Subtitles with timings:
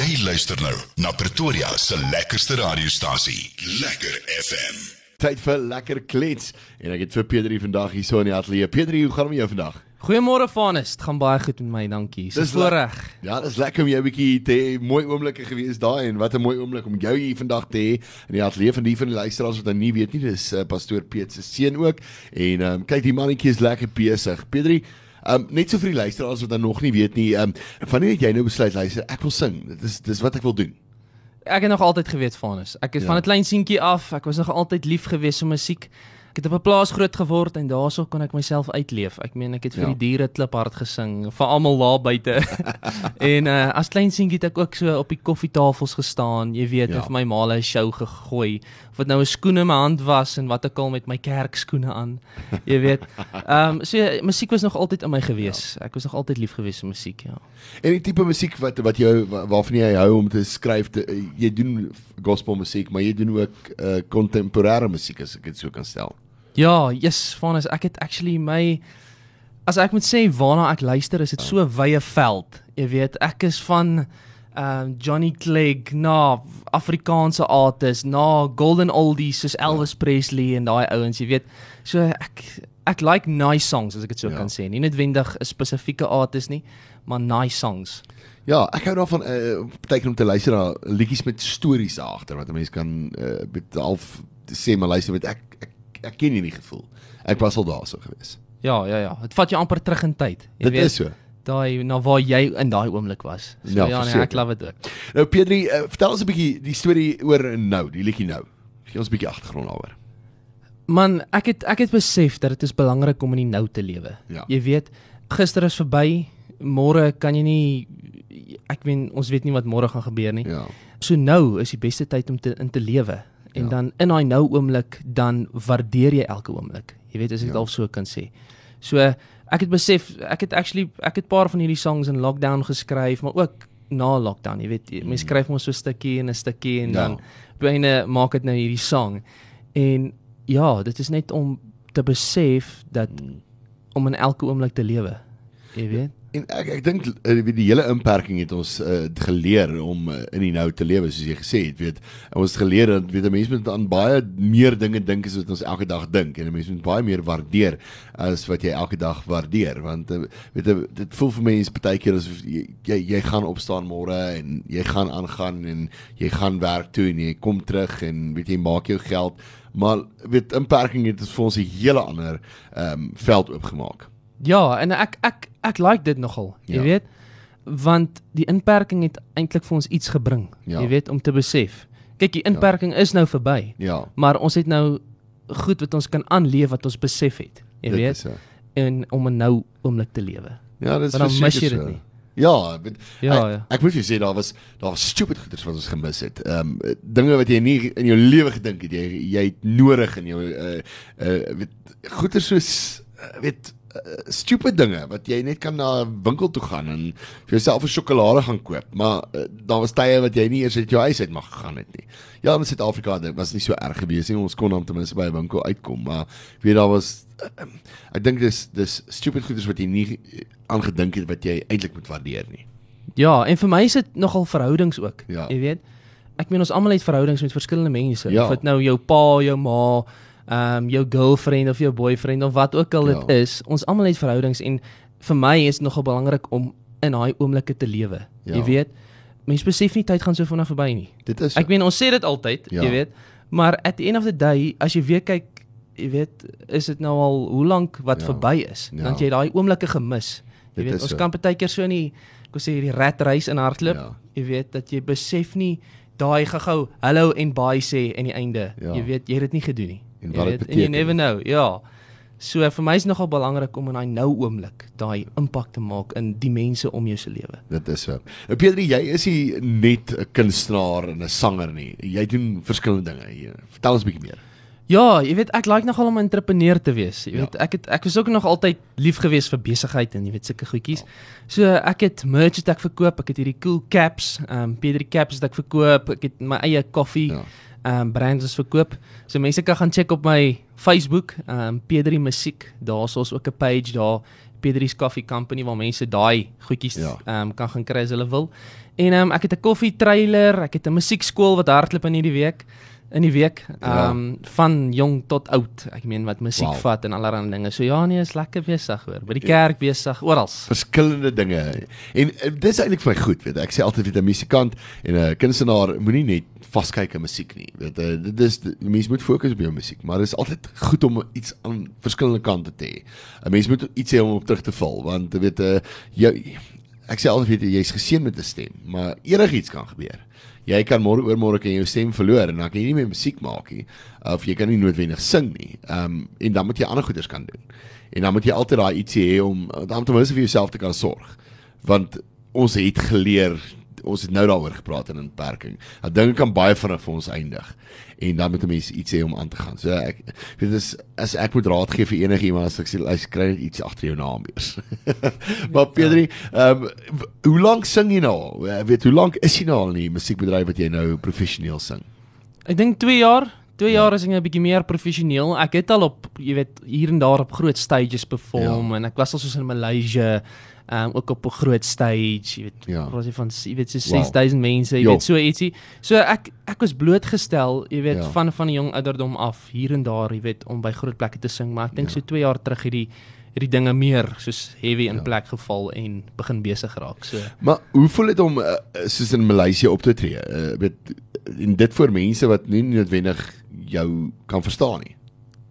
[0.00, 0.72] Jy luister nou
[1.02, 3.50] na Pretoria se lekkerste radiostasie,
[3.82, 4.78] Lekker FM.
[5.20, 8.70] Tyd vir lekker klets en ek het vir Pedri vandag hier so in die ateljee.
[8.72, 9.76] Pedri, hoe gaan dit met jou vandag?
[10.06, 12.30] Goeiemôre Vanus, dit gaan baie goed met my, dankie.
[12.32, 12.96] Dis voorreg.
[13.26, 14.80] Ja, dis lekker om jou 'n bietjie te hê.
[14.80, 17.92] Mooi oomblikke gewees daai en wat 'n mooi oomblik om jou hier vandag te hê
[18.30, 20.64] in die ateljee van die van die luisteraars wat dan nie weet nie, dis uh,
[20.64, 21.98] pastoor Piet se seun ook.
[22.32, 24.48] En ehm um, kyk die mannetjie is lekker besig.
[24.48, 24.82] Pedri
[25.26, 27.52] Um net so vir die luisteraars wat dan nog nie weet nie, um
[27.90, 29.68] wanneer het jy nou besluit luister, ek wil sing.
[29.68, 30.74] Dit is dis wat ek wil doen.
[31.44, 32.76] Ek het nog altyd geweet Vanus.
[32.80, 33.08] Ek het Ja.
[33.08, 35.88] van 'n klein seentjie af, ek was nog altyd lief gewees vir musiek.
[36.30, 39.18] Ek het op 'n plaas groot geword en daarso kon ek myself uitleef.
[39.18, 39.94] Ek meen ek het vir Ja.
[39.94, 42.38] die diere kliphard gesing, vir almal daar buite.
[43.34, 46.88] en uh as klein seentjie het ek ook so op die koffietafels gestaan, jy weet,
[46.88, 46.94] Ja.
[46.94, 47.02] ja.
[47.02, 48.60] vir my ma 'n show gegooi.
[48.90, 51.18] Of dit nou 'n skoen in my hand was en wat ek al met my
[51.18, 52.20] kerkskoene aan.
[52.64, 53.00] Jy weet.
[53.48, 55.76] Ehm um, so musiek was nog altyd in my gewees.
[55.78, 55.86] Ja.
[55.86, 57.38] Ek was nog altyd lief gewees vir musiek, ja.
[57.82, 61.04] En die tipe musiek wat wat jou wa- waarvan jy hou om te skryf, te,
[61.36, 61.90] jy doen
[62.22, 63.50] gospel musiek, maar jy doen ook
[63.82, 66.14] uh kontemporêre musiek as ek dit so kan stel.
[66.54, 68.80] Ja, yes, Vanus, ek het actually my
[69.68, 72.62] as ek moet sê waarna ek luister, is dit so 'n wye veld.
[72.76, 74.06] Jy weet, ek is van
[74.56, 76.42] ehm um, Johnny Clegg na
[76.72, 81.44] Afrikaanse artists, na golden oldies soos Elvis Presley en daai ouens, jy weet.
[81.84, 82.42] So ek
[82.86, 84.32] ek like nice songs as ek dit so Ja.
[84.32, 84.38] ja.
[84.38, 84.68] kan sê.
[84.68, 86.62] Nie noodwendig 'n spesifieke artist nie,
[87.04, 88.02] maar nice songs.
[88.46, 92.48] Ja, ek hou daarvan uh partykeer om te luister na liedjies met stories agter wat
[92.48, 95.38] 'n mens kan uh met half sê maar luister met ek
[96.02, 96.84] ek ken hierdie gevoel.
[97.24, 98.38] Ek was al daar so gewees.
[98.62, 99.14] Ja, ja, ja.
[99.22, 100.48] Dit vat jou amper terug in tyd.
[100.58, 101.10] Jy Dit weet, is so.
[101.44, 103.56] daai na waar jy in daai oomblik was.
[103.64, 104.90] So, Ja, ja, nee, ek love dit ook.
[105.14, 108.44] Nou Pedri, uh, vertel ons 'n bietjie die storie oor nou, die liedjie nou.
[108.84, 109.96] Gee ons 'n bietjie agtergrond daaroor.
[110.86, 113.82] Man, ek het ek het besef dat dit is belangrik om in die nou te
[113.82, 114.16] lewe.
[114.28, 114.44] Ja.
[114.48, 114.90] Jy weet,
[115.30, 116.26] gister is verby,
[116.60, 117.86] môre kan jy nie
[118.68, 120.44] ek weet ons weet nie wat môre gaan gebeur nie.
[120.46, 120.66] Ja.
[121.00, 123.22] So nou is die beste tyd om te in te lewe.
[123.54, 123.68] En Ja.
[123.68, 126.96] dan in daai nou oomblik dan waardeer jy elke oomblik.
[127.08, 127.58] Jy weet as ek dit Ja.
[127.60, 128.30] al so kan sê.
[128.80, 132.62] So ek het besef ek het actually ek het paar van hierdie songs in lockdown
[132.62, 136.34] geskryf, maar ook na lockdown, jy weet, mense skryf mos so 'n stukkie en 'n
[136.34, 136.94] stukkie en Mm.
[136.94, 137.00] Ja.
[137.08, 137.12] dan
[137.54, 139.22] op 'n einde maak dit nou hierdie song.
[139.74, 140.12] En
[140.46, 141.58] ja, dit is net om
[141.92, 143.40] te besef dat Mm.
[143.94, 145.16] om in elke oomblik te lewe.
[145.74, 146.10] Jy weet?
[146.30, 150.44] En ek ek dink uh, die hele inperking het ons uh, geleer om uh, in
[150.44, 151.98] die nou te lewe soos jy gesê het, weet.
[152.38, 155.50] Ons het geleer dat weet 'n mens moet aan baie meer dinge dink as wat
[155.50, 157.78] ons elke dag dink en 'n mens moet baie meer waardeer
[158.14, 160.22] as wat jy elke dag waardeer want uh,
[160.54, 164.38] weet jy dit voel vir mense baie keer asof jy, jy jy gaan opstaan môre
[164.38, 168.48] en jy gaan aangaan en jy gaan werk toe en jy kom terug en weet
[168.48, 169.34] jy maak jou geld
[169.74, 172.40] maar weet inperking het vir ons 'n hele ander
[172.74, 174.10] ehm um, veld oopgemaak.
[174.42, 176.82] Ja, en ek ek ek like dit nogal, jy Ja.
[176.82, 177.02] weet?
[177.64, 180.80] Want die inperking het eintlik vir ons iets gebring, Ja.
[180.80, 181.86] jy weet, om te besef.
[182.18, 184.04] Kyk, die inperking is nou verby, Ja.
[184.14, 184.98] maar ons het nou
[185.48, 188.30] goed wat ons kan aanleef wat ons besef het, jy dit weet, is so.
[188.76, 190.58] en om 'n nou oomblik te lewe.
[190.80, 191.86] Ja, dit is Maar dan mis verseker jy dit so.
[191.88, 192.00] nie.
[192.34, 193.66] Ja, met, Ja, ek, ja.
[193.70, 196.40] Ek moet vir jou sê daar was daar was stupid goeders wat ons gemis het.
[196.46, 200.16] Ehm um, dinge wat jy nie in jou lewe gedink het jy jy het nodig
[200.16, 200.80] in jou uh
[201.18, 201.68] uh weet
[202.10, 206.62] goeders soos uh, weet uh, stupid dinge wat jy net kan na 'n winkel toe
[206.62, 207.12] gaan en
[207.46, 210.76] vir jouself 'n sjokolade gaan koop, maar uh, daar was tye wat jy nie eers
[210.76, 212.06] uit jou huis uit mag gegaan het nie.
[212.42, 214.36] Ja, in Suid-Afrika dit was nie so erg gewees nie.
[214.38, 216.26] Ons kon dan ten minste by 'n winkel uitkom, maar
[216.62, 217.64] weet daar was uh,
[218.14, 220.18] ek dink dis dis stupid goeders wat jy nie
[220.68, 222.66] aangedink het wat jy eintlik moet waardeer nie.
[223.16, 225.46] Ja, en vir my is dit nogal verhoudings ook, Ja.
[225.48, 225.78] jy weet.
[226.38, 228.30] Ek meen ons almal het verhoudings met verskillende mense.
[228.30, 228.44] Ja.
[228.44, 230.04] Of dit nou jou pa, jou ma,
[230.50, 233.34] ehm um, jou girlfriend of jou boyfriend of wat ook al dit Ja.
[233.34, 233.60] is.
[233.66, 234.80] Ons almal het verhoudings en
[235.20, 236.72] vir my is dit nogal belangrik om
[237.02, 238.26] in daai oomblikke te lewe.
[238.44, 238.54] Ja.
[238.56, 238.88] Jy weet,
[239.46, 241.08] mense besef nie tyd gaan so vinnig verby nie.
[241.24, 241.56] Dit is.
[241.56, 242.82] Ek meen ons sê dit altyd, Ja.
[242.82, 243.08] jy weet,
[243.50, 245.44] maar at the end of the day, as jy weer kyk,
[245.96, 248.26] jy weet, is dit nou al hoe lank wat Ja.
[248.26, 248.90] verby is.
[248.92, 249.02] Ja.
[249.02, 250.42] Dan jy daai oomblikke gemis.
[250.76, 251.16] Jy Dit weet, ons so.
[251.16, 252.12] kan baie keer so in die
[252.46, 253.94] ek wil sê hierdie rat race in hardloop.
[253.96, 254.16] Ja.
[254.34, 255.78] Jy weet dat jy besef nie
[256.18, 258.72] daai gou-gou hallo en bye sê in die einde.
[258.80, 258.92] Ja.
[258.94, 260.02] Jy weet jy het dit nie gedoen nie.
[260.22, 260.90] En wat dit weet, and you beteken.
[260.90, 261.40] never know.
[261.46, 261.80] Ja.
[262.38, 266.12] So vir my is nogal belangrik om in daai nou oomblik daai impak te maak
[266.16, 267.58] in die mense om jou se lewe.
[267.68, 268.18] Dit is so.
[268.48, 271.96] Nou Pedri, jy is nie net 'n kunstenaar en 'n sanger nie.
[272.00, 273.54] Jy doen verskillende dinge hier.
[273.68, 274.38] Vertel ons 'n bietjie meer.
[274.90, 277.24] Ja, jy weet ek like nogal om 'n entrepreneur te wees.
[277.24, 277.40] Jy Ja.
[277.40, 280.46] weet ek het ek was ook nog altyd lief gewees vir besigheid en jy weet
[280.46, 281.04] sulke goedjies.
[281.46, 283.20] So ek het merch wat ek verkoop.
[283.20, 286.08] Ek het hierdie cool caps, ehm um, Pedri caps wat ek verkoop.
[286.10, 287.44] Ek het my eie koffie Ja.
[287.82, 288.96] Ehm um, brands verkoop.
[289.26, 292.72] So mense kan gaan check op my Facebook, ehm um, Pedri Musiek.
[292.78, 294.20] Daar's ons ook 'n page daar
[294.60, 297.16] Pedri's Coffee Company waar mense daai goedjies Ja.
[297.24, 298.50] ehm um, kan gaan kry as hulle wil.
[298.96, 302.14] En ehm um, ek het 'n koffie trailer, ek het 'n musiekskool wat hardloop in
[302.14, 302.64] hierdie week
[303.12, 304.10] in die week ehm Ja.
[304.10, 305.86] um, van jong tot oud.
[305.92, 306.76] Ek meen wat musiek Wow.
[306.76, 307.70] vat en allerlei dinge.
[307.70, 309.20] So ja nee, is lekker besig hoor.
[309.26, 310.46] By die kerk besig, oral.
[310.46, 311.86] verskillende dinge.
[312.14, 313.62] En uh, dis eintlik vir my goed, weet ek.
[313.70, 314.74] Ek sê altyd weet 'n musikant
[315.04, 317.72] en 'n kunstenaar moenie net vaskyk aan musiek nie.
[317.78, 321.04] Weet jy, dit is mense moet fokus op jou musiek, maar dit is altyd goed
[321.04, 323.02] om iets aan verskillende kante te hê.
[323.46, 325.78] 'n Mens moet iets hê om op terug te val want weet uh,
[326.14, 326.56] jy
[327.10, 330.18] ek sê altyd jy, jy's geseën met 'n stem, maar enigiets kan gebeur.
[330.66, 333.08] Jy kan môre oormôre kan jy jou stem verloor en dan kan jy nie meer
[333.08, 333.86] musiek maak nie
[334.22, 335.78] of jy kan nie noodwendig sing nie.
[335.88, 337.62] Ehm um, en dan moet jy ander goeders kan doen.
[338.12, 340.78] En dan moet jy altyd daai ietsie hê om dan ten minste vir jouself te
[340.78, 341.38] kan sorg.
[341.82, 342.20] Want
[342.52, 343.58] ons het geleer
[344.04, 345.78] ons het nou daaroor gepraat in inperking.
[346.02, 347.76] Dat dinge kan baie vinnig vir ons eindig
[348.20, 349.78] en dan moet 'n mens iets hê om aan te gaan.
[349.78, 350.16] So ek
[350.58, 353.58] weet dis as ek moet raad gee vir enigiemand as ek sê hy kry net
[353.58, 354.76] iets agter jou naam eers.
[355.72, 356.90] maar Pedri, ehm um,
[357.42, 358.68] hoe lank sing jy nou?
[358.68, 361.78] Ek weet hoe lank is jy nou al in die musiekbedryf wat jy nou professioneel
[361.78, 362.02] sing?
[362.64, 365.56] Ek dink 2 jaar 2 jaar is ek 'n bietjie meer professioneel.
[365.58, 368.96] Ek het al op, jy weet, hier en daar op groot stages perform ja.
[368.96, 369.64] en ek was al soos in
[370.90, 373.04] ehm um, ook op 'n groot stage, jy weet, Ja.
[373.06, 374.22] praat jy van jy weet so Wow.
[374.24, 375.10] 6000 mense, jy Jo.
[375.10, 375.72] weet so ietsie.
[376.00, 378.22] So ek ek was blootgestel, jy weet, Ja.
[378.22, 378.30] ja.
[378.30, 381.38] van van 'n jong ouderdom af hier en daar, jy weet, om by groot plekke
[381.38, 382.14] te sing, maar ek dink Ja.
[382.14, 383.08] so 2 jaar terug het die
[383.54, 385.22] hierdie dinge meer soos heavy in Ja.
[385.22, 387.24] plek geval en begin besig raak.
[387.24, 388.74] So Maar hoe voel dit om uh,
[389.06, 390.38] soos in Maleisië op te tree?
[390.48, 390.94] Uh, weet
[391.58, 393.59] en dit vir mense wat nie noodwendig
[393.90, 395.16] jou kan verstaan nie.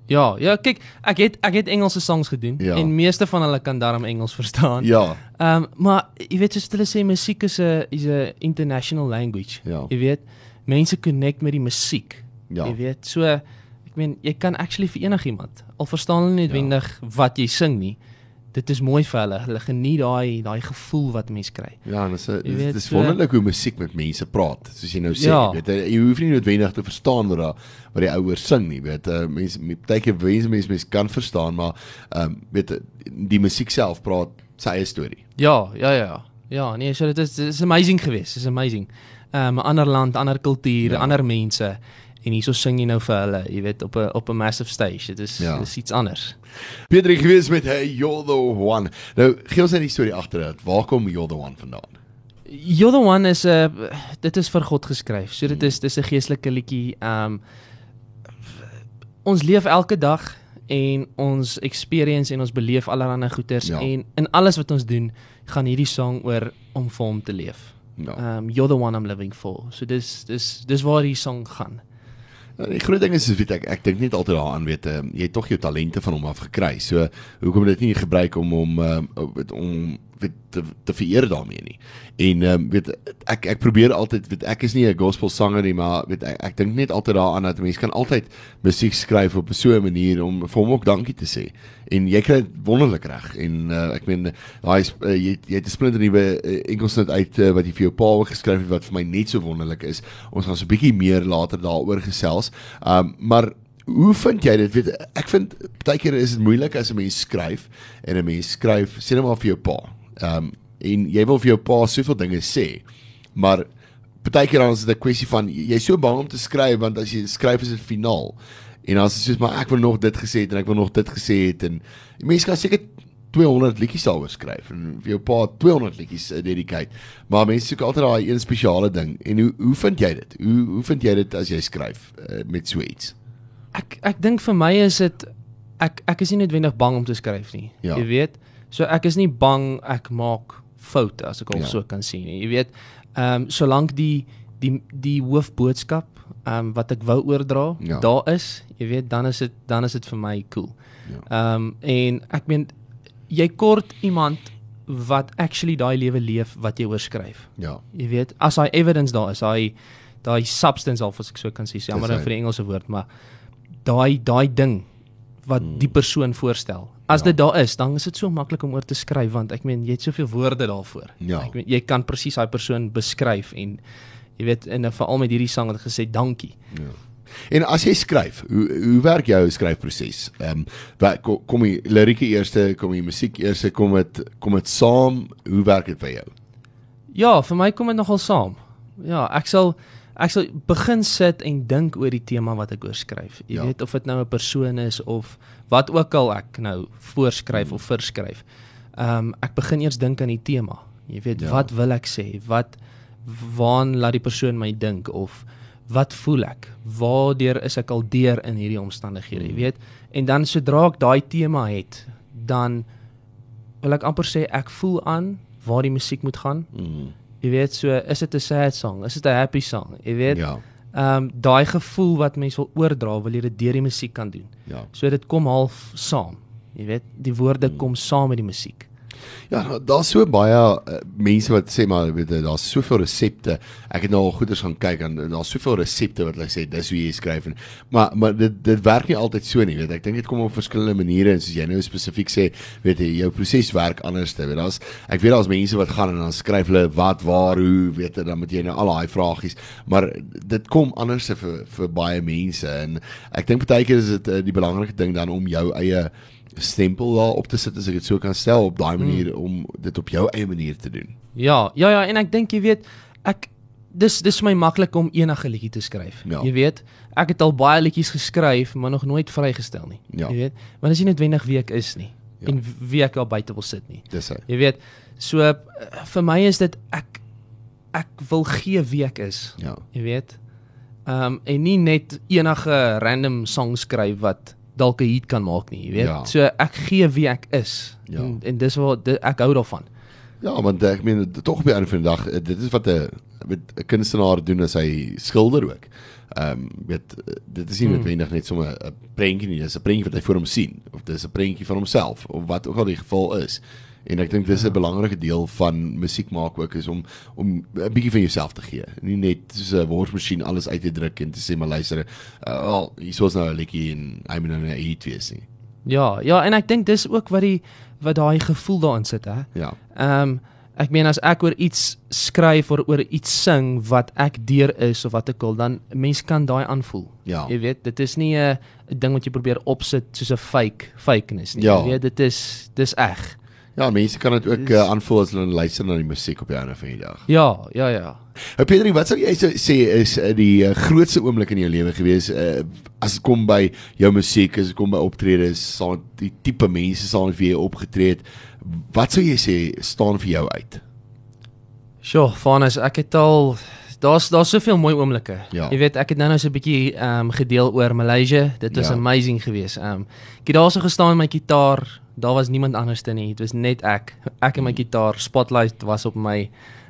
[0.10, 2.75] Ja, ja, kyk, ek het ek het Engelse songs gedoen Ja.
[2.75, 4.83] en meeste van hulle kan darm Engels verstaan.
[4.83, 9.07] Ja, Ehm um, maar jy weet soos hulle sê musiek is 'n is 'n international
[9.07, 9.62] language.
[9.63, 9.86] Ja.
[9.89, 10.19] Jy weet,
[10.66, 12.24] mense connect met die musiek.
[12.50, 12.66] Ja.
[12.66, 17.00] Jy weet, so ek meen jy kan actually vir enigiemand al verstaan hulle nie noodwendig
[17.01, 17.07] ja.
[17.15, 17.98] wat jy sing nie.
[18.51, 19.40] Dit is mooi vir hulle.
[19.46, 21.78] Hulle geniet daai daai gevoel wat mens kry.
[21.86, 24.69] ja, en dit is Jy dit weet, is so- wonderlik hoe musiek met mense praat,
[24.74, 25.51] soos jy nou sê, Ja.
[25.51, 27.54] weet jy, jy hoef nie noodwendig te verstaan wat daar
[27.94, 29.28] wat die ouers sing nie, weet jy.
[29.28, 31.74] Mense baie keer mense mense mense kan verstaan, maar
[32.12, 32.80] ehm um, weet
[33.30, 35.24] die musiek self praat sy eie storie.
[35.38, 36.04] Ja, ja, ja.
[36.06, 36.24] ja.
[36.50, 38.34] Ja, nee, so dit is dit is amazing geweest.
[38.34, 38.88] Dit is amazing.
[39.31, 40.98] Ehm 'n ander land, ander kultuur, ja.
[40.98, 41.78] ander mense
[42.24, 45.06] en hierso sing jy nou vir hulle, jy weet, op 'n op 'n massive stage.
[45.07, 45.57] Dit is Ja.
[45.57, 46.36] dit is iets anders.
[46.89, 48.89] Pedri gewees met Hey You're the One.
[49.16, 50.63] Nou, gee ons net die storie agter dit.
[50.63, 51.98] Waar kom You're the One vandaan?
[52.51, 55.33] You're the one is 'n uh, dit is vir God geskryf.
[55.33, 56.95] So dit is dis 'n geestelike liedjie.
[57.01, 57.42] Um
[59.24, 60.36] ons leef elke dag
[60.68, 63.80] en ons experience en ons beleef allerlei goeters Ja.
[63.80, 63.86] ja.
[63.86, 65.12] en in alles wat ons doen,
[65.45, 67.74] gaan hierdie song oor om vir hom te leef.
[67.98, 68.38] Ja.
[68.38, 69.65] Um you're the one I'm living for.
[69.69, 71.81] So dis dis dis waar die song gaan.
[72.60, 75.00] Ja, Die groot ding is is weet ek ek dink net altyd daaraan weet uh,
[75.16, 76.76] jy het tog jou talente van hom af gekry.
[76.84, 77.06] So
[77.40, 79.00] hoekom dit nie gebruik om hom uh,
[79.38, 81.77] weet om weet te, te vereer daarmee nie.
[82.19, 82.89] En ehm um, weet
[83.31, 86.38] ek ek probeer altyd weet ek is nie 'n gospel sanger nie, maar weet ek
[86.44, 88.25] ek dink net altyd daaraan dat mense kan altyd
[88.62, 91.51] musiek skryf op so 'n manier om vir hom ook dankie te sê.
[91.92, 95.66] En jy kry dit wonderlik reg en uh, ek meen daai uh, jy jy het
[95.66, 98.69] 'n splinter nuwe uh, enkelsnit uit uh, wat jy vir jou pa ook geskryf het
[98.69, 100.01] wat vir my net so wonderlik is.
[100.31, 102.51] Ons gaan so 'n bietjie meer later daaroor gesels.
[102.81, 103.54] Ehm um, maar
[103.89, 104.74] Hoe vind jy dit?
[104.74, 105.54] Weet ek vind
[105.88, 107.69] baie keer is dit moeilik as 'n mens skryf
[108.06, 109.99] en 'n mens skryf sê net maar vir jou pa.
[110.19, 112.80] Ehm um, en jy wil vir jou pa soveel dinge sê,
[113.36, 113.66] maar
[114.31, 116.98] baie keer dan is dit 'n kwessie van jy's so bang om te skryf want
[116.98, 118.36] as jy skryf is dit finaal.
[118.86, 120.75] En dan is dit soos maar ek wil nog dit gesê het en ek wil
[120.75, 121.82] nog dit gesê het en
[122.24, 122.79] mense kan seker
[123.32, 126.89] 200 liedjies daaroor skryf en vir jou pa 200 liedjies uh, dedicate.
[127.27, 129.17] Maar mense soek altyd daai een spesiale ding.
[129.25, 130.36] En hoe hoe vind jy dit?
[130.41, 133.13] Hoe hoe vind jy dit as jy skryf uh, met so iets?
[133.77, 135.25] Ek ek dink vir my is dit
[135.79, 137.70] ek ek is nie noodwendig bang om te skryf nie.
[137.82, 137.98] Ja.
[137.98, 138.39] Jy weet.
[138.70, 141.66] So ek is nie bang ek maak foute as ek al Ja.
[141.66, 141.72] ja.
[141.72, 142.42] so kan sien nie.
[142.44, 142.70] Jy weet,
[143.16, 144.26] ehm um, solank die
[144.62, 146.06] die die hoofboodskap
[146.46, 148.00] ehm um, wat ek wou oordra Ja.
[148.00, 150.70] daar is, jy weet, dan is dit dan is dit vir my cool.
[151.10, 151.22] Ja.
[151.30, 152.68] Ehm um, en ek meen
[153.30, 154.40] jy kort iemand
[154.90, 157.48] wat actually daai lewe leef wat jy oorskryf.
[157.62, 157.80] Ja.
[157.94, 159.74] Jy weet, as daai evidence daar is, daai
[160.26, 162.18] daai substance al as ek so kan sê, jammer hy.
[162.24, 163.06] vir die Engelse woord, maar
[163.86, 164.84] daai daai ding
[165.50, 165.79] wat Hmm.
[165.82, 166.88] die persoon voorstel.
[167.10, 167.25] As Ja.
[167.32, 169.84] dit daar is, dan is dit so maklik om oor te skryf want ek meen
[169.86, 171.10] jy het soveel woorde daarvoor.
[171.18, 171.41] Ja.
[171.48, 173.79] Ek meen jy kan presies daai persoon beskryf en
[174.38, 176.56] jy weet en dan veral met hierdie sang het gesê dankie.
[176.77, 176.91] Ja.
[177.51, 180.32] En as jy skryf, hoe hoe werk jou skryfproses?
[180.39, 180.65] Ehm
[181.00, 185.27] um, kom, kom die lirieke eerste, kom die musiek eerste, kom dit kom dit saam?
[185.48, 186.27] Hoe werk dit vir jou?
[187.13, 188.56] Ja, vir my kom dit nogal saam.
[189.03, 189.75] Ja, ek sal
[190.20, 193.42] ek sal begin sit en dink oor die tema wat ek oorskryf.
[193.48, 193.66] Jy Ja.
[193.66, 195.38] weet of dit nou 'n persoon is of
[195.70, 197.76] wat ook al ek nou voorskryf hmm.
[197.76, 198.44] of verskryf.
[198.98, 200.80] ehm um, ek begin eers dink aan die tema.
[201.08, 201.48] Jy weet, Ja.
[201.48, 201.54] ja.
[201.54, 202.42] wat wil ek sê?
[202.48, 202.78] Wat
[203.56, 205.46] waan laat die persoon my dink of
[205.88, 206.68] wat voel ek?
[207.00, 209.76] Waardeur is ek al deur in hierdie omstandighede, jy weet?
[210.12, 212.06] En dan sodra ek daai tema het,
[212.46, 212.84] dan
[213.82, 216.66] wil ek amper sê ek voel aan waar die musiek moet gaan.
[216.74, 217.14] Mm.
[217.41, 219.05] Jy weet, so is dit 'n sad song?
[219.05, 219.96] Is dit 'n happy song?
[220.03, 220.60] Jy weet, Ja.
[220.93, 224.29] ehm um, daai gevoel wat mens wil oordra, wil jy dit deur die musiek kan
[224.29, 224.46] doen.
[224.65, 224.86] Ja.
[224.91, 226.38] So dit kom half saam.
[226.75, 228.88] Jy weet, die woorde kom saam met die musiek.
[229.50, 233.56] Ja, nou, daar's so baie uh, mense wat sê maar weet jy, daar's soveel resepte.
[233.89, 236.92] Ek het nou al goeders gaan kyk en daar's soveel resepte wat hulle sê dis
[236.94, 237.58] hoe jy skryf en
[237.94, 240.04] maar maar dit dit werk nie altyd so nie, weet ek.
[240.06, 242.50] Dink dit kom op verskillende maniere en soos jy nou spesifiek sê,
[242.86, 244.46] weet jy, jou proses werk anders te.
[244.50, 247.89] Weet daar's ek weet daar's mense wat gaan en dan skryf hulle wat, waar, hoe,
[247.98, 249.58] weet jy, dan moet jy nou al daai vragies,
[249.89, 250.12] maar
[250.54, 253.00] dit kom anders vir vir baie mense en
[253.38, 256.10] ek dink baie keer is dit uh, die belangrike ding dan om jou eie
[256.58, 259.38] stempel daar op te sit as ek dit so kan stel op daai manier mm.
[259.38, 261.15] om dit op jou eie manier te doen.
[261.34, 262.88] Ja, ja ja, en ek dink jy weet,
[263.29, 263.50] ek
[263.89, 266.22] dis dis my maklik om enige liedjie te skryf.
[266.29, 266.44] Ja.
[266.46, 266.84] Jy weet,
[267.18, 270.00] ek het al baie liedjies geskryf, maar nog nooit vrygestel nie.
[270.13, 270.29] Ja.
[270.29, 272.53] Jy weet, want as jy noodwendig wie ek is nie Ja.
[272.53, 274.00] en wie ek daar buite wil sit nie.
[274.13, 274.38] Dis hy.
[274.48, 274.77] Jy weet,
[275.20, 275.56] so uh,
[276.08, 277.20] vir my is dit ek
[277.98, 279.41] ek wil gee wie ek is.
[279.60, 279.75] Ja.
[279.96, 280.38] Jy weet.
[281.10, 285.69] Ehm um, en nie net enige random song skryf wat dalk 'n hit kan maak
[285.71, 286.05] nie, jy weet.
[286.07, 286.24] Ja.
[286.25, 287.98] So ek gee wie ek is.
[288.09, 288.19] Ja.
[288.24, 289.83] En, en dis wat di- ek hou daarvan.
[290.41, 293.09] Ja, want ek meen tog die einde van die dag eh, dit is wat 'n
[293.48, 295.86] met 'n kunstenaar doen as hy skilder ook.
[296.38, 297.98] Ehm um, weet dit is nie Hmm.
[297.98, 301.03] noodwendig net sommer 'n prentjie nie, dis 'n prentjie wat hy voor hom sien of
[301.03, 303.62] dis 'n prentjie van homself of wat ook al die geval is.
[304.03, 307.03] En ek dink dis 'n belangrike deel van musiek maak ook is om
[307.36, 308.84] om 'n bietjie van jouself te gee.
[309.01, 311.98] Nie net soos 'n woordmasjien alles uit te druk en te sê maar luister,
[312.48, 315.44] uh, wel, hier is nou 'n liedjie en hy moet nou 'n hit wees nie.
[315.86, 317.62] Ja, ja, en ek dink dis ook wat die
[318.01, 319.44] wat daai gevoel daarin sit, hè.
[319.53, 319.74] Ja.
[319.96, 320.39] Ehm um,
[320.79, 325.03] ek meen as ek oor iets skryf of oor iets sing wat ek deur is
[325.06, 327.03] of wat ek al dan mense kan daai aanvoel.
[327.27, 327.46] Ja.
[327.51, 331.56] Jy weet, dit is nie 'n ding wat jy probeer opsit soos 'n fake fakeness
[331.56, 331.63] nie.
[331.63, 331.84] Ja.
[331.84, 333.38] Jy weet, dit is dis eg.
[333.79, 336.57] Ja, mense kan dit ook uh, aanvoel as hulle luister na die musiek op die
[336.59, 337.21] einde van die dag.
[337.31, 337.45] Ja,
[337.77, 338.09] ja, ja.
[338.59, 341.69] Ou Pedro, wat sou jy sou sê is uh, die uh, grootste oomblik in jou
[341.71, 342.59] lewe gewees uh,
[343.03, 343.69] as dit kom by
[344.00, 347.59] jou musiek, as dit kom by optredes, saam die tipe mense saam met wie jy
[347.59, 348.24] opgetree het,
[348.95, 350.79] wat sou jy sê staan vir jou uit?
[352.03, 353.55] Sjoe, Vanus, ek het al
[354.00, 355.36] daar's daar's soveel mooi oomblikke.
[355.51, 355.67] Ja.
[355.71, 358.51] Jy weet, ek het nou nou so 'n bietjie ehm um, gedeel oor Maleisië.
[358.59, 358.93] Dit was Ja.
[358.93, 359.77] amazing geweest.
[359.77, 360.07] Ehm um,
[360.41, 362.01] ek het daar so gestaan met my gitaar.
[362.20, 363.28] Daar was niemand anders te nie.
[363.28, 364.16] Dit was net ek.
[364.42, 365.20] Ek en my gitaar.
[365.20, 366.50] Spotlight was op my.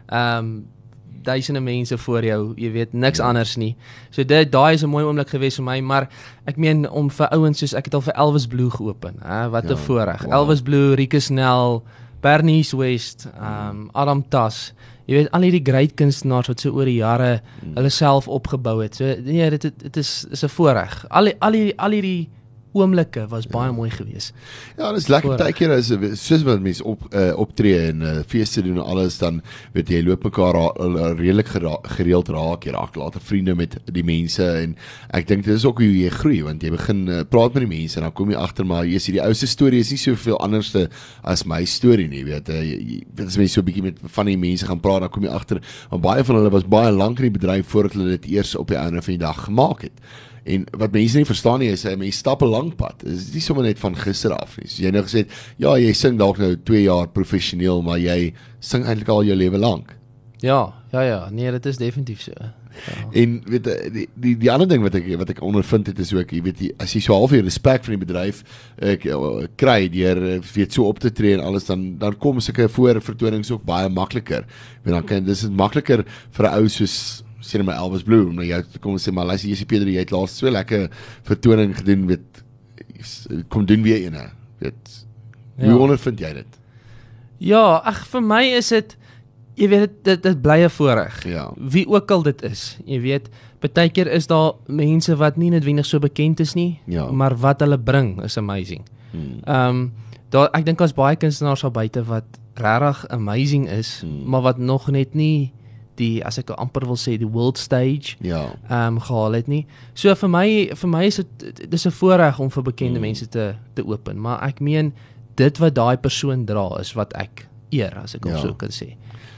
[0.10, 0.66] Ehm um,
[1.22, 3.26] duisende mense voor jou, jy weet niks Ja.
[3.28, 3.76] anders nie.
[4.10, 6.08] So dit daai is 'n mooi oomblik geweest vir my, maar
[6.46, 9.64] ek meen om vir ouens soos ek het al vir Elvis Blue geopen, hè, wat
[9.66, 10.22] 'n Ja, voorreg.
[10.24, 10.34] wow.
[10.34, 11.84] Elvis Blue, Rikus Nel,
[12.22, 14.74] Bernice West, ehm um, Adam Tas.
[15.08, 17.74] Jy weet al hierdie great kunstenaars wat so oor die jare Mm.
[17.76, 18.96] hulle self opgebou het.
[18.96, 21.06] So nee, dit dit, is is 'n voorreg.
[21.10, 22.30] Al die, al hierdie al hierdie
[22.74, 24.34] oomblikke was baie mooi geweest.
[24.78, 25.90] Ja, dis lekker keer as
[26.22, 29.42] soos wat mense op uh, optree en uh, feeste doen en alles dan
[29.74, 33.78] weet jy loop mekaar ra- uh, redelik gera gereeld raak, jy raak later vriende met
[33.90, 34.76] die mense en
[35.18, 37.72] ek dink dit is ook hoe jy groei want jy begin uh, praat met die
[37.74, 39.98] mense en dan kom jy agter maar jy sien die ou se storie is nie
[40.02, 40.88] soveel anderste
[41.24, 42.62] as my storie nie, weet jy.
[42.70, 45.24] jy weet as mense so 'n bietjie met van die mense gaan praat dan kom
[45.24, 48.30] jy agter maar baie van hulle was baie lank in die bedryf voordat hulle dit
[48.38, 49.98] eers op die einde van die dag gemaak het.
[50.44, 53.04] En wat mense nie verstaan nie is hy mense stap 'n lang pad.
[53.04, 54.68] Dit is nie sommer net van gister af nie.
[54.68, 55.28] So jy nou gesê
[55.58, 59.58] ja, jy sing dalk nou 2 jaar professioneel, maar jy sing eintlik al jou lewe
[59.58, 59.96] lank.
[60.40, 62.32] Ja, ja ja, nee, dit is definitief so.
[62.40, 62.52] Ja.
[63.12, 66.14] En weet jy, die die die ander ding wat ek wat ek ondervind het is
[66.16, 68.44] ook, jy weet jy, as jy so half jy respek van die bedryf
[68.78, 70.22] ek uh, kry deur
[70.54, 74.48] weet so op te tree en alles dan dan kom sulke voorvertonings ook baie makliker.
[74.86, 78.28] Want dan kan dis is makliker vir 'n ou soos sê net maar Elvis Blue
[78.28, 80.90] om jou kom sê maar luister jy's Pieter jy het laas so lekker
[81.24, 82.44] vertoning gedoen weet
[83.50, 84.30] kom doen weer eene.
[84.60, 85.06] Weet
[85.60, 85.76] hoe Ja.
[85.78, 86.60] ondervind jy dit?
[87.40, 88.98] Ja, ag vir my is dit
[89.60, 91.24] jy weet dit dit, dit bly 'n voorreg.
[91.28, 91.52] Ja.
[91.58, 92.78] Wie ook al dit is.
[92.86, 93.30] Jy weet,
[93.60, 97.12] baie keer is daar mense wat nie noodwendig so bekend is nie, Ja.
[97.12, 98.82] maar wat hulle bring is amazing.
[99.12, 99.40] Hmm.
[99.44, 99.94] Ehm um,
[100.30, 102.24] daar ek dink daar's baie kunstenaars daar buite wat
[102.56, 104.30] regtig amazing is, Hmm.
[104.30, 105.52] maar wat nog net nie
[106.00, 108.46] die as ek amper wil sê die world stage Ja.
[108.70, 109.66] ehm um, gehaal het nie.
[109.94, 113.02] So vir my vir my is dit dis 'n voorreg om vir bekende Mm.
[113.02, 114.94] mense te te open, maar ek meen
[115.36, 118.32] dit wat daai persoon dra is wat ek eer as ek Ja.
[118.36, 118.42] ja.
[118.42, 118.96] so kan sê.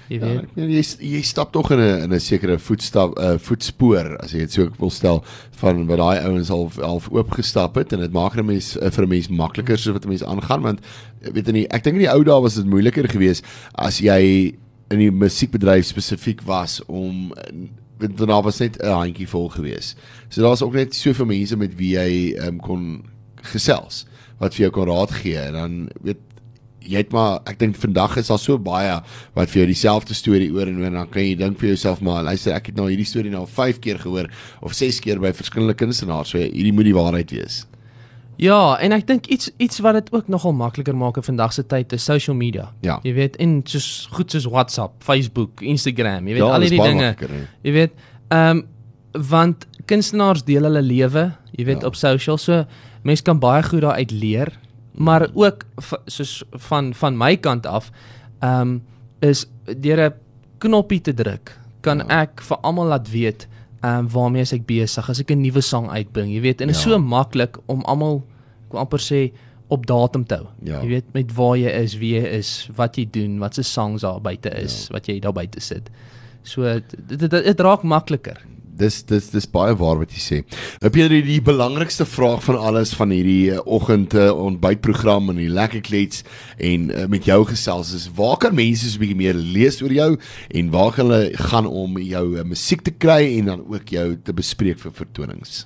[0.09, 0.55] Jy Ja, weet.
[0.55, 0.83] meen, jy
[1.15, 4.69] jy stap tog in 'n in 'n sekere voetstap uh, voetspoor as jy dit so
[4.79, 8.75] wil stel van wat daai ouens al al oopgestap het en dit maak 'n mens
[8.77, 10.79] uh, vir 'n mens makliker so wat 'n mens aangaan want
[11.33, 14.53] weet jy ek dink in die ou dae was dit moeiliker geweest as jy
[14.91, 17.31] in die musiekbedryf spesifiek was om
[18.01, 19.97] weet daarna was net 'n handjie vol geweest.
[20.29, 23.03] So daar's ook net soveel mense met wie jy um, kon
[23.41, 24.05] gesels
[24.39, 26.17] wat vir jou kon raad gee en dan weet
[26.81, 28.95] jy het maar ek dink vandag is daar so baie
[29.37, 32.01] wat vir jou dieselfde storie oor en oor en dan kan jy dink vir jouself
[32.01, 34.29] maar luister ek het nou hierdie storie nou al 5 keer gehoor
[34.61, 37.65] of 6 keer by verskillende kunstenaars so hierdie moet die waarheid wees.
[38.37, 41.65] Ja, en ek dink iets iets wat dit ook nogal makliker maak in vandag se
[41.65, 42.71] tyd is social media.
[42.81, 42.99] Ja.
[43.03, 46.89] Jy weet, en soos goed soos WhatsApp, Facebook, Instagram, jy weet Ja, al hierdie baie
[46.89, 47.05] dinge.
[47.11, 47.43] makliker, hè.
[47.61, 47.91] Jy weet,
[48.29, 48.67] ehm um,
[49.29, 51.87] want kunstenaars deel hulle lewe, jy weet Ja.
[51.87, 52.65] op social, so
[53.03, 54.53] mense kan baie goed daaruit leer,
[54.95, 55.65] maar ook
[56.05, 57.91] soos van van my kant af,
[58.41, 58.81] ehm um,
[59.21, 59.45] is
[59.79, 60.13] deur 'n
[60.57, 62.05] knoppie te druk, kan Ja.
[62.07, 62.21] ja.
[62.21, 63.47] ek vir almal laat weet
[63.81, 66.67] ehm um, waarmee as ek besig as ek 'n nuwe sang uitbring, jy weet, en
[66.67, 66.89] dit is Ja.
[66.91, 68.23] so maklik om almal
[68.67, 69.31] ek wil amper sê
[69.69, 70.47] op datum te hou.
[70.63, 70.81] Ja.
[70.81, 74.01] Jy weet met waar jy is, wie jy is, wat jy doen, wat se songs
[74.01, 74.93] daar buite is, ja.
[74.93, 75.89] wat jy daar buite sit.
[76.43, 76.63] So
[77.07, 78.37] dit dit, dit raak makliker.
[78.81, 80.39] Dis dis dis baie waar wat jy sê.
[80.81, 85.41] Nou Pieter, die, die belangrikste vraag van alles van hierdie uh, oggend uh, ontbytprogram en
[85.41, 86.23] die lekker klets
[86.57, 89.93] en uh, met jou gesels is waar kan mense so 'n bietjie meer lees oor
[89.93, 90.11] jou
[90.49, 94.07] en waar kan hulle gaan om jou uh, musiek te kry en dan ook jou
[94.17, 95.65] te bespreek vir vertonings?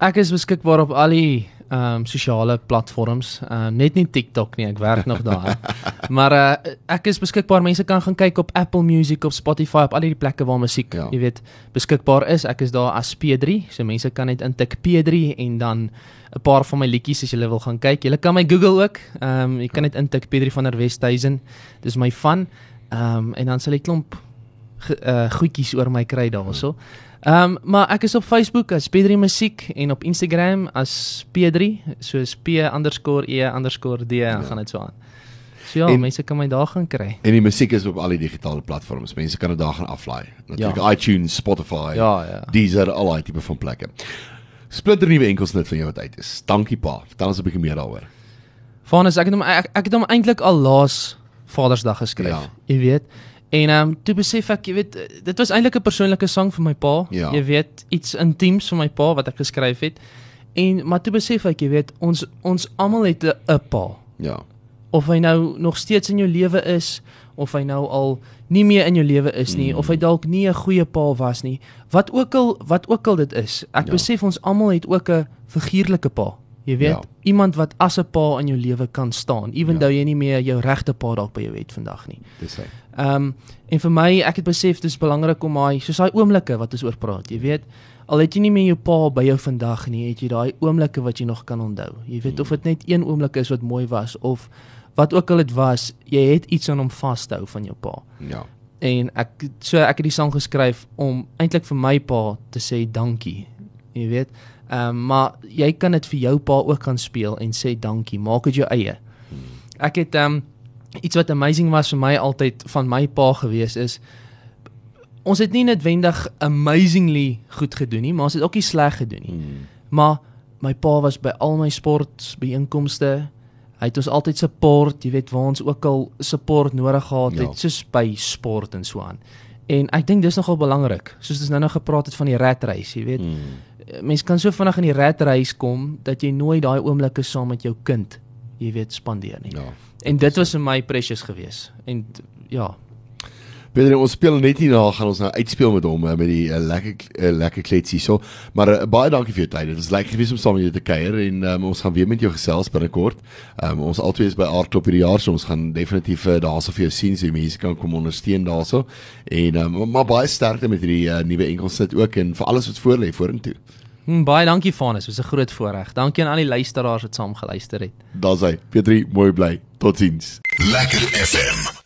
[0.00, 3.40] Ek is beskikbaar op al die ehm um, sosiale platforms.
[3.48, 5.58] Ehm um, net nie TikTok nie, ek werk nog daar.
[6.16, 7.62] maar uh, ek is beskikbaar.
[7.62, 10.94] Mense kan gaan kyk op Apple Music of Spotify op al die plekke waar musiek,
[10.94, 11.04] Ja.
[11.04, 11.08] ja.
[11.12, 12.44] jy weet, beskikbaar is.
[12.44, 15.90] Ek is daar as P3, so mense kan net intik P3 en dan
[16.36, 18.04] 'n paar van my liedjies as jy wil gaan kyk.
[18.04, 18.98] Jy kan my Google ook.
[19.20, 21.40] Ehm um, jy kan net intik P3 van der Westhuizen.
[21.82, 22.46] Dis my van.
[22.90, 24.14] Ehm um, en dan sal jy klomp
[24.78, 26.76] ge- uh, goedjies oor my kry daarso.
[27.20, 31.80] Ehm um, maar ek is op Facebook as P3 Musiek en op Instagram as P3
[31.98, 33.50] soos P_E_D ja.
[33.50, 34.92] gaan dit so aan.
[35.68, 37.18] So ja, En- en, mense kan my daar gaan kry.
[37.22, 39.14] En die musiek is op al die digitale platforms.
[39.14, 40.24] Mense kan dit daar gaan aflaai.
[40.46, 40.90] Natuurlik Ja.
[40.90, 41.92] iTunes, Spotify.
[41.94, 42.44] Ja, ja.
[42.50, 43.88] Deezer, al daai tipe van plekke.
[44.68, 46.42] Splinter nuwe enkelsnit van jou wat uit is.
[46.44, 47.02] Dankie pa.
[47.06, 48.02] Vertel ons 'n bietjie meer daaroor.
[48.82, 52.28] Vanus ek het hom ek, ek het hom eintlik al laas Vadersdag geskryf.
[52.28, 52.50] Ja.
[52.66, 53.02] Jy weet.
[53.50, 56.64] En ehm um, toe besef ek, jy weet, dit was eintlik 'n persoonlike sang vir
[56.64, 57.06] my pa.
[57.10, 57.32] Ja.
[57.32, 59.98] Jy weet, iets intiems vir my pa wat ek geskryf het.
[60.52, 63.96] En maar toe besef ek, jy weet, ons ons almal het 'n pa.
[64.16, 64.42] Ja.
[64.90, 67.00] of hy nou nog steeds in jou lewe is
[67.34, 69.78] of hy nou al nie meer in jou lewe is nie mm.
[69.78, 73.16] of hy dalk nie 'n goeie pa was nie wat ook al wat ook al
[73.16, 73.92] dit is ek ja.
[73.92, 76.36] besef ons almal het ook 'n figuurlike pa
[76.68, 77.00] jy weet Ja.
[77.24, 79.98] iemand wat as 'n pa in jou lewe kan staan ewentou Ja.
[79.98, 82.64] jy nie meer jou regte pa dalk by jou het vandag nie Dis hy.
[82.98, 83.34] Ehm um,
[83.70, 86.82] en vir my ek het besef dis belangrik om daai soos daai oomblikke wat ons
[86.84, 87.62] oor praat jy weet
[88.08, 91.02] al het jy nie meer jou pa by jou vandag nie het jy daai oomblikke
[91.02, 93.86] wat jy nog kan onthou jy weet of dit net een oomblik is wat mooi
[93.86, 94.48] was of
[94.96, 98.44] wat ook al dit was jy het iets aan hom vashou van jou pa Ja.
[98.80, 99.28] en ek
[99.60, 103.46] so ek het die sang geskryf om eintlik vir my pa te sê dankie
[103.92, 104.28] jy weet.
[104.68, 108.18] Ehm um, maar jy kan dit vir jou pa ook gaan speel en sê dankie.
[108.20, 108.98] Maak dit jou eie.
[109.78, 110.42] Ek het ehm um,
[111.02, 113.98] iets wat amazing was vir my altyd van my pa gewees is
[115.22, 119.20] ons het nie noodwendig amazingly goed gedoen nie maar ons het ook nie sleg gedoen
[119.26, 119.34] nie.
[119.34, 119.66] Hmm.
[119.88, 120.16] maar
[120.64, 123.28] my pa was by al my sportbyeenkomste
[123.78, 125.04] hy het ons altyd support.
[125.04, 127.44] Jy weet waar ons ook al support nodig gehad Ja.
[127.46, 129.20] het soos by sport en so aan.
[129.68, 132.64] En ek dink dis nogal belangrik soos ons nou nou gepraat het van die rat
[132.64, 133.20] race jy weet.
[133.20, 133.60] Hmm.
[134.02, 137.48] Mense kan so vinnig in die rat race kom dat jy nooit daai oomblikke saam
[137.48, 138.18] met jou kind
[138.58, 139.52] jy weet spandeer nie.
[139.54, 139.72] Ja.
[140.04, 141.72] en dit was vir my precious geweest.
[141.86, 142.22] En t-
[143.78, 146.48] ja Peter, ons speel net hierna gaan ons nou uitspeel met hom uh, met die
[146.50, 148.18] uh, lekker uh, lekker kletsie so.
[148.58, 149.70] Maar uh, baie dankie vir jou tyd.
[149.70, 152.08] Dit was lekker gewees om saam met jou te kuier en um, ons gaan weer
[152.10, 153.22] met jou gesels binnekort.
[153.62, 156.88] Um, ons albei is by Aardklop hierdie jaar, so ons gaan definitief uh, daarso vir
[156.88, 158.82] jou sien so die mense kan kom ondersteun daarso.
[159.30, 162.82] En um, maar baie sterkte met hierdie uh, nuwe enkelsit ook en vir alles wat
[162.82, 163.54] voor lê vorentoe.
[164.08, 167.14] hm, baie dankie Vanus dit was 'n groot voorreg dankie aan al die luisteraars wat
[167.14, 168.58] saam geluister het Daar's hy.
[168.70, 169.60] Petrie, mooi bly.
[169.78, 170.40] Totsiens.
[170.58, 171.77] Lekker FM